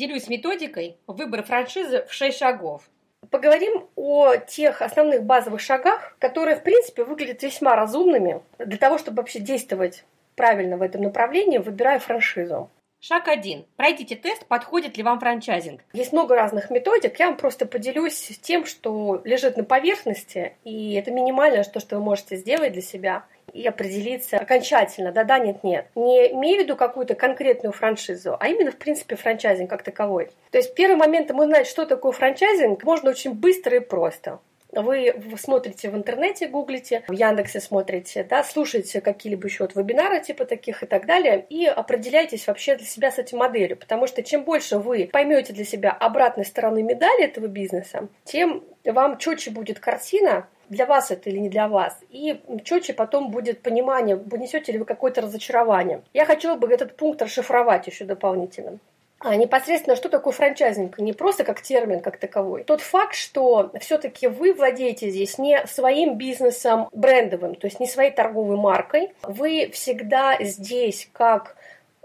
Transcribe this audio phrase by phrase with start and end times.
[0.00, 2.88] Делюсь методикой выбора франшизы в 6 шагов.
[3.30, 9.18] Поговорим о тех основных базовых шагах, которые, в принципе, выглядят весьма разумными для того, чтобы
[9.18, 12.70] вообще действовать правильно в этом направлении, выбирая франшизу.
[12.98, 13.66] Шаг один.
[13.76, 15.82] Пройдите тест, подходит ли вам франчайзинг.
[15.92, 17.18] Есть много разных методик.
[17.18, 22.02] Я вам просто поделюсь тем, что лежит на поверхности, и это минимальное, то, что вы
[22.02, 25.86] можете сделать для себя и определиться окончательно, да-да, нет-нет.
[25.94, 30.30] Не имея в виду какую-то конкретную франшизу, а именно, в принципе, франчайзинг как таковой.
[30.50, 34.40] То есть первый момент узнать, что такое франчайзинг, можно очень быстро и просто.
[34.72, 40.44] Вы смотрите в интернете, гуглите, в Яндексе смотрите, да, слушаете какие-либо еще вот вебинары типа
[40.44, 44.44] таких и так далее, и определяйтесь вообще для себя с этой моделью, потому что чем
[44.44, 50.46] больше вы поймете для себя обратной стороны медали этого бизнеса, тем вам четче будет картина,
[50.70, 51.98] для вас это или не для вас.
[52.08, 56.02] И четче потом будет понимание, понесете ли вы какое-то разочарование.
[56.14, 58.78] Я хотела бы этот пункт расшифровать еще дополнительно
[59.22, 62.64] а непосредственно, что такое франчайзинг, не просто как термин, как таковой.
[62.64, 68.10] Тот факт, что все-таки вы владеете здесь не своим бизнесом брендовым, то есть не своей
[68.10, 71.56] торговой маркой, вы всегда здесь как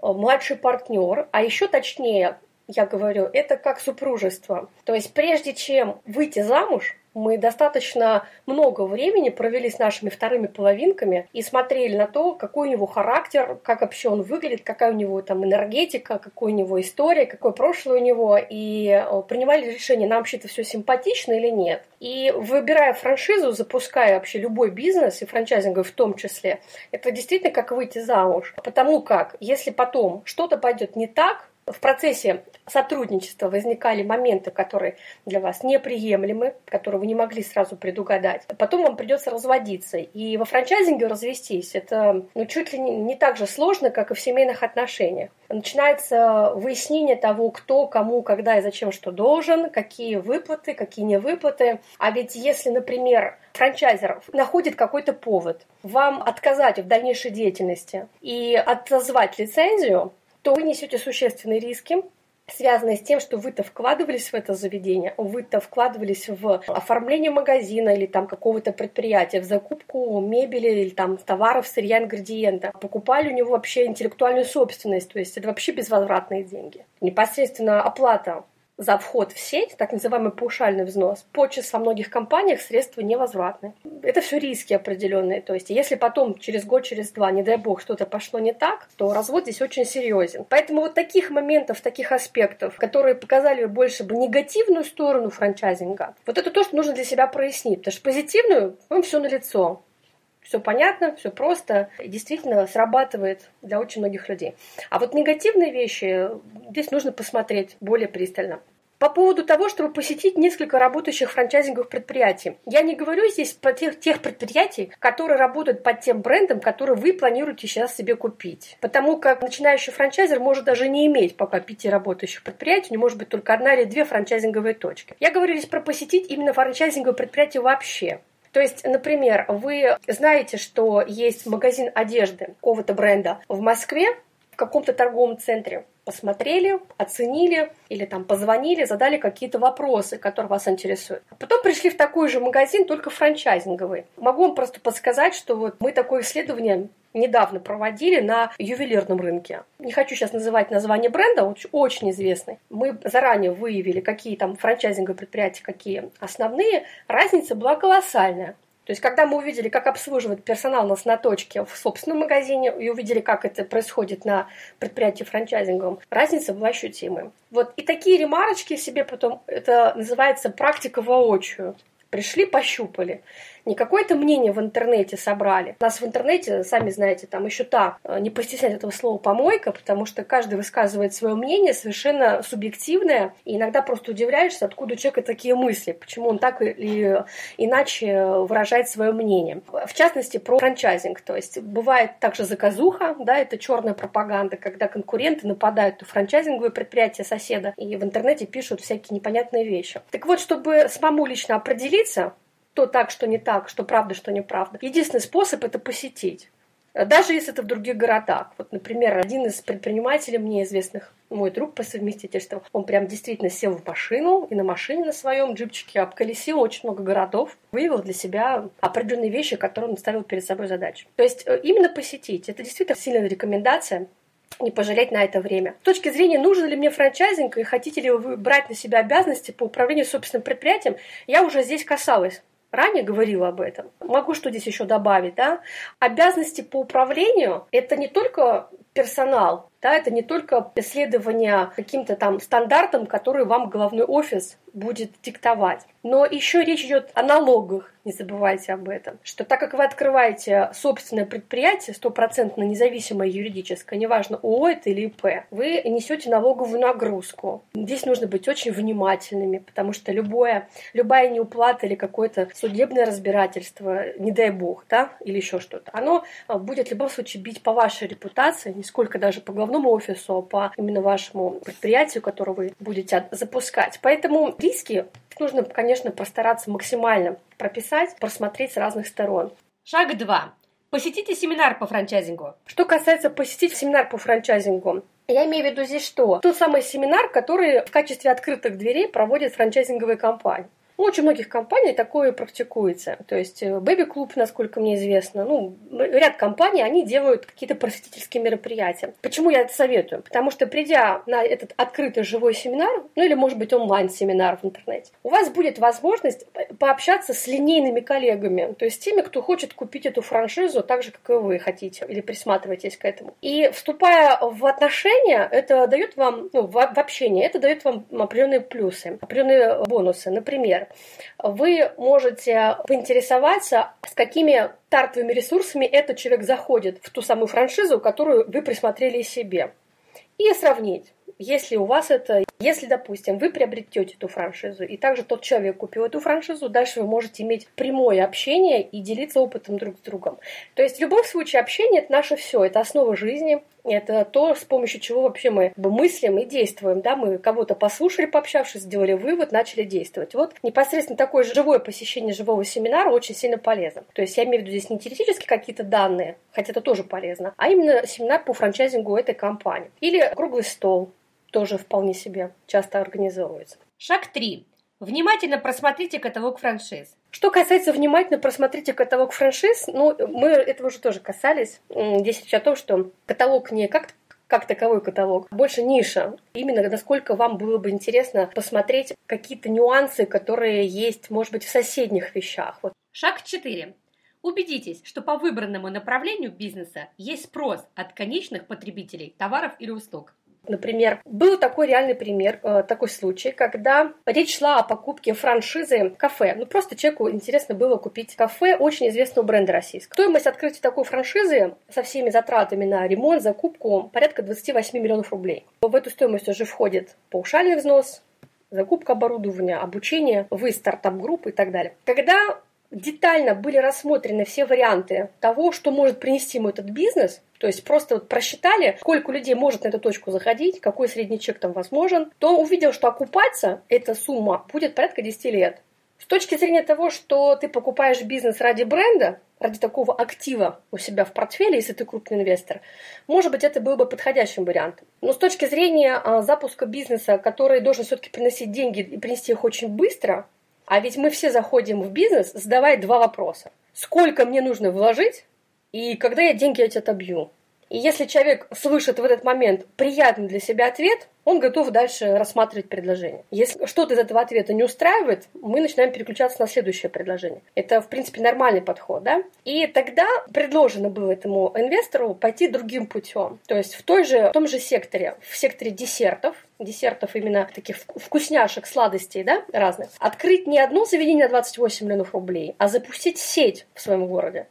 [0.02, 4.70] э, младший партнер, а еще точнее, я говорю, это как супружество.
[4.84, 11.28] То есть прежде чем выйти замуж, мы достаточно много времени провели с нашими вторыми половинками
[11.34, 15.22] и смотрели на то, какой у него характер, как вообще он выглядит, какая у него
[15.22, 20.20] там энергетика, какой у него история, какое прошлое у него, и э, принимали решение, нам
[20.20, 21.84] вообще это все симпатично или нет.
[22.02, 26.60] И выбирая франшизу, запуская вообще любой бизнес, и франчайзинговый в том числе,
[26.92, 28.54] это действительно как выйти замуж.
[28.62, 35.40] Потому как, если потом что-то пойдет не так, в процессе сотрудничества возникали моменты, которые для
[35.40, 38.44] вас неприемлемы, которые вы не могли сразу предугадать.
[38.60, 39.98] Потом вам придется разводиться.
[39.98, 44.20] И во франчайзинге развестись это ну, чуть ли не, так же сложно, как и в
[44.20, 45.32] семейных отношениях.
[45.50, 51.80] Начинается выяснение того, кто, кому, когда и зачем что должен, какие выплаты, какие не выплаты.
[51.98, 59.40] А ведь если, например, франчайзер находит какой-то повод вам отказать в дальнейшей деятельности и отозвать
[59.40, 60.14] лицензию,
[60.46, 62.04] то вы несете существенные риски,
[62.46, 68.06] связанные с тем, что вы-то вкладывались в это заведение, вы-то вкладывались в оформление магазина или
[68.06, 72.72] там какого-то предприятия, в закупку мебели или там товаров, сырья, ингредиента.
[72.80, 76.86] Покупали у него вообще интеллектуальную собственность, то есть это вообще безвозвратные деньги.
[77.02, 78.44] Непосредственно оплата
[78.78, 83.74] за вход в сеть, так называемый паушальный взнос, подчас во многих компаниях средства невозвратны.
[84.02, 85.42] Это все риски определенные.
[85.42, 88.88] То есть, если потом через год, через два, не дай бог, что-то пошло не так,
[88.98, 90.46] то развод здесь очень серьезен.
[90.50, 96.52] Поэтому вот таких моментов, таких аспектов, которые показали больше бы негативную сторону франчайзинга, вот это
[96.52, 97.80] то, что нужно для себя прояснить.
[97.80, 99.84] Потому что позитивную, вам все на лицо
[100.46, 104.56] все понятно, все просто, и действительно срабатывает для очень многих людей.
[104.90, 106.30] А вот негативные вещи
[106.70, 108.62] здесь нужно посмотреть более пристально.
[109.00, 112.58] По поводу того, чтобы посетить несколько работающих франчайзинговых предприятий.
[112.66, 117.12] Я не говорю здесь про тех, тех предприятий, которые работают под тем брендом, который вы
[117.12, 118.78] планируете сейчас себе купить.
[118.80, 123.28] Потому как начинающий франчайзер может даже не иметь пока пяти работающих предприятий, не может быть
[123.28, 125.16] только одна или две франчайзинговые точки.
[125.20, 128.22] Я говорю здесь про посетить именно франчайзинговые предприятия вообще.
[128.56, 134.08] То есть, например, вы знаете, что есть магазин одежды какого-то бренда в Москве,
[134.56, 141.24] в каком-то торговом центре посмотрели, оценили или там позвонили, задали какие-то вопросы, которые вас интересуют.
[141.40, 144.06] Потом пришли в такой же магазин, только франчайзинговый.
[144.16, 149.64] Могу вам просто подсказать, что вот мы такое исследование недавно проводили на ювелирном рынке.
[149.80, 152.60] Не хочу сейчас называть название бренда, очень, очень известный.
[152.70, 156.86] Мы заранее выявили, какие там франчайзинговые предприятия, какие основные.
[157.08, 158.56] Разница была колоссальная.
[158.86, 162.90] То есть, когда мы увидели, как обслуживает персонал нас на точке в собственном магазине, и
[162.90, 164.48] увидели, как это происходит на
[164.80, 167.32] предприятии франчайзинговом, разница была ощутимой.
[167.50, 171.76] Вот и такие ремарочки себе потом, это называется практика воочию.
[172.12, 173.22] Пришли, пощупали
[173.66, 175.76] не какое-то мнение в интернете собрали.
[175.80, 180.06] Нас в интернете, сами знаете, там еще та, э, не постеснять этого слова помойка, потому
[180.06, 185.56] что каждый высказывает свое мнение совершенно субъективное, и иногда просто удивляешься, откуда у человека такие
[185.56, 187.24] мысли, почему он так или
[187.58, 189.62] иначе выражает свое мнение.
[189.68, 191.22] В частности, про франчайзинг.
[191.22, 197.24] То есть бывает также заказуха, да, это черная пропаганда, когда конкуренты нападают на франчайзинговые предприятия
[197.24, 200.02] соседа и в интернете пишут всякие непонятные вещи.
[200.12, 202.34] Так вот, чтобы самому лично определиться,
[202.76, 204.78] что так, что не так, что правда, что неправда.
[204.82, 206.50] Единственный способ это посетить.
[206.94, 208.52] Даже если это в других городах.
[208.58, 213.78] Вот, например, один из предпринимателей мне известных, мой друг по совместительству, он прям действительно сел
[213.78, 218.68] в машину и на машине на своем джипчике обколесил очень много городов, выявил для себя
[218.82, 221.08] определенные вещи, которые он ставил перед собой задачу.
[221.16, 222.50] То есть э, именно посетить.
[222.50, 224.08] Это действительно сильная рекомендация.
[224.60, 225.76] не пожалеть на это время.
[225.82, 229.52] С точки зрения, нужен ли мне франчайзинг и хотите ли вы брать на себя обязанности
[229.52, 232.42] по управлению собственным предприятием, я уже здесь касалась
[232.76, 233.92] ранее говорила об этом.
[234.00, 235.62] Могу что здесь еще добавить, да?
[236.00, 243.06] Обязанности по управлению– это не только персонал, да, это не только исследование каким-то там стандартам,
[243.06, 245.82] которые вам головной офис будет диктовать.
[246.02, 249.20] Но еще речь идет о налогах, не забывайте об этом.
[249.24, 255.46] Что так как вы открываете собственное предприятие, стопроцентно независимое юридическое, неважно, ООО это или ИП,
[255.52, 257.64] вы несете налоговую нагрузку.
[257.76, 264.32] Здесь нужно быть очень внимательными, потому что любое, любая неуплата или какое-то судебное разбирательство, не
[264.32, 268.08] дай бог, да, или еще что-то, оно а, будет в любом случае бить по вашей
[268.08, 274.00] репутации, сколько даже по головному офису, а по именно вашему предприятию, которое вы будете запускать.
[274.02, 275.06] Поэтому риски
[275.40, 279.52] нужно, конечно, постараться максимально прописать, просмотреть с разных сторон.
[279.84, 280.54] Шаг 2.
[280.90, 282.54] Посетите семинар по франчайзингу.
[282.66, 286.40] Что касается посетить семинар по франчайзингу, я имею в виду здесь что?
[286.40, 290.70] Тот самый семинар, который в качестве открытых дверей проводят франчайзинговые компании.
[290.98, 293.18] У очень многих компаний такое практикуется.
[293.28, 298.44] То есть э, Baby Club, насколько мне известно, ну, ряд компаний, они делают какие-то просветительские
[298.44, 299.14] мероприятия.
[299.22, 300.24] Почему я это советую?
[300.24, 305.12] Потому что придя на этот открытый живой семинар, ну или, может быть, онлайн-семинар в интернете,
[305.24, 306.46] у вас будет возможность
[306.80, 311.30] пообщаться с линейными коллегами, то есть теми, кто хочет купить эту франшизу так же, как
[311.30, 313.36] и вы хотите, или присматриваетесь к этому.
[313.42, 319.18] И вступая в отношения, это дает вам, ну, в общение, это дает вам определенные плюсы,
[319.22, 320.32] определенные бонусы.
[320.32, 320.85] Например,
[321.38, 328.50] вы можете поинтересоваться, с какими стартовыми ресурсами этот человек заходит в ту самую франшизу, которую
[328.50, 329.74] вы присмотрели себе.
[330.38, 335.42] И сравнить если у вас это, если, допустим, вы приобретете эту франшизу, и также тот
[335.42, 340.02] человек купил эту франшизу, дальше вы можете иметь прямое общение и делиться опытом друг с
[340.02, 340.40] другом.
[340.74, 344.64] То есть в любом случае общение это наше все, это основа жизни, это то, с
[344.64, 347.02] помощью чего вообще мы мыслим и действуем.
[347.02, 347.16] Да?
[347.16, 350.34] Мы кого-то послушали, пообщавшись, сделали вывод, начали действовать.
[350.34, 354.04] Вот непосредственно такое живое посещение живого семинара очень сильно полезно.
[354.14, 357.54] То есть я имею в виду здесь не теоретически какие-то данные, хотя это тоже полезно,
[357.58, 359.92] а именно семинар по франчайзингу этой компании.
[360.00, 361.12] Или круглый стол,
[361.56, 363.78] тоже вполне себе часто организовывается.
[363.98, 364.68] Шаг 3.
[365.00, 367.16] Внимательно просмотрите каталог франшиз.
[367.32, 371.80] Что касается внимательно просмотрите каталог франшиз, ну, мы этого уже тоже касались.
[371.90, 374.10] Здесь речь о том, что каталог не как
[374.48, 376.38] как таковой каталог, больше ниша.
[376.54, 382.36] Именно насколько вам было бы интересно посмотреть какие-то нюансы, которые есть, может быть, в соседних
[382.36, 382.80] вещах.
[382.84, 382.94] Вот.
[383.12, 383.96] Шаг 4.
[384.44, 390.36] Убедитесь, что по выбранному направлению бизнеса есть спрос от конечных потребителей товаров или услуг.
[390.68, 396.56] Например, был такой реальный пример, э, такой случай, когда речь шла о покупке франшизы кафе.
[396.58, 400.14] Ну, просто человеку интересно было купить кафе очень известного бренда российского.
[400.14, 405.66] Стоимость открытия такой франшизы со всеми затратами на ремонт, закупку порядка 28 миллионов рублей.
[405.82, 408.22] В эту стоимость уже входит паушальный взнос,
[408.72, 411.96] закупка оборудования, обучение, вы стартап-группы и так далее.
[412.06, 412.60] Когда
[412.92, 418.14] детально были рассмотрены все варианты того, что может принести ему этот бизнес, то есть просто
[418.14, 422.56] вот просчитали, сколько людей может на эту точку заходить, какой средний чек там возможен, то
[422.60, 425.82] увидел, что окупаться эта сумма будет порядка 10 лет.
[426.20, 431.26] С точки зрения того, что ты покупаешь бизнес ради бренда, ради такого актива у себя
[431.26, 432.82] в портфеле, если ты крупный инвестор,
[433.26, 435.08] может быть, это был бы подходящим вариантом.
[435.22, 439.64] Но с точки зрения а, запуска бизнеса, который должен все-таки приносить деньги и принести их
[439.64, 440.48] очень быстро,
[440.86, 443.72] а ведь мы все заходим в бизнес, задавая два вопроса.
[443.96, 445.46] Сколько мне нужно вложить
[445.96, 447.52] и когда я деньги эти отобью?
[447.90, 452.90] И если человек слышит в этот момент приятный для себя ответ, он готов дальше рассматривать
[452.90, 453.46] предложение.
[453.50, 457.62] Если что-то из этого ответа не устраивает, мы начинаем переключаться на следующее предложение.
[457.76, 459.42] Это, в принципе, нормальный подход, да?
[459.64, 463.60] И тогда предложено было этому инвестору пойти другим путем.
[463.66, 468.00] То есть в, той же, в том же секторе, в секторе десертов, десертов именно таких
[468.18, 473.86] вкусняшек, сладостей, да, разных, открыть не одно заведение на 28 миллионов рублей, а запустить сеть
[473.94, 474.68] в своем городе.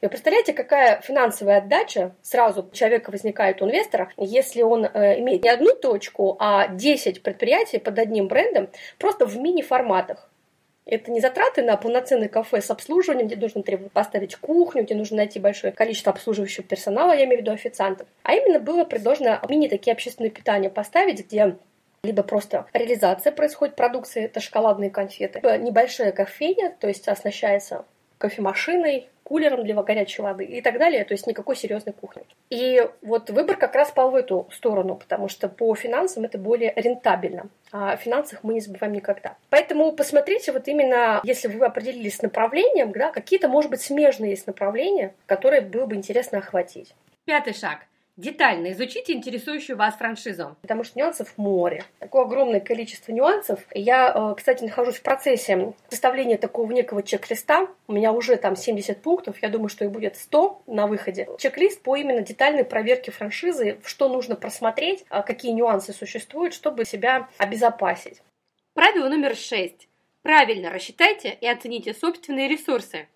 [0.00, 5.42] Вы представляете, какая финансовая отдача сразу у человека возникает у инвестора, если он э, имеет
[5.42, 10.30] не одну точку, а 10 предприятий под одним брендом просто в мини-форматах.
[10.86, 13.62] Это не затраты на полноценный кафе с обслуживанием, где нужно
[13.92, 18.06] поставить кухню, где нужно найти большое количество обслуживающего персонала, я имею в виду официантов.
[18.22, 21.56] А именно было предложено мини такие общественные питания поставить, где
[22.04, 27.84] либо просто реализация происходит продукции, это шоколадные конфеты, небольшая кофейня, то есть оснащается
[28.18, 32.22] кофемашиной, кулером для горячей воды и так далее, то есть никакой серьезной кухни.
[32.48, 36.72] И вот выбор как раз пал в эту сторону, потому что по финансам это более
[36.74, 37.48] рентабельно.
[37.70, 39.36] А о финансах мы не забываем никогда.
[39.50, 44.46] Поэтому посмотрите вот именно, если вы определились с направлением, да, какие-то, может быть, смежные есть
[44.46, 46.94] направления, которые было бы интересно охватить.
[47.26, 47.80] Пятый шаг.
[48.18, 50.56] Детально изучите интересующую вас франшизу.
[50.60, 51.84] Потому что нюансов море.
[52.00, 53.60] Такое огромное количество нюансов.
[53.72, 57.68] Я, э, кстати, нахожусь в процессе составления такого некого чек-листа.
[57.86, 59.40] У меня уже там 70 пунктов.
[59.40, 61.28] Я думаю, что их будет 100 на выходе.
[61.38, 67.28] Чек-лист по именно детальной проверке франшизы, что нужно просмотреть, а какие нюансы существуют, чтобы себя
[67.38, 68.20] обезопасить.
[68.74, 69.86] Правило номер шесть.
[70.22, 73.06] Правильно рассчитайте и оцените собственные ресурсы.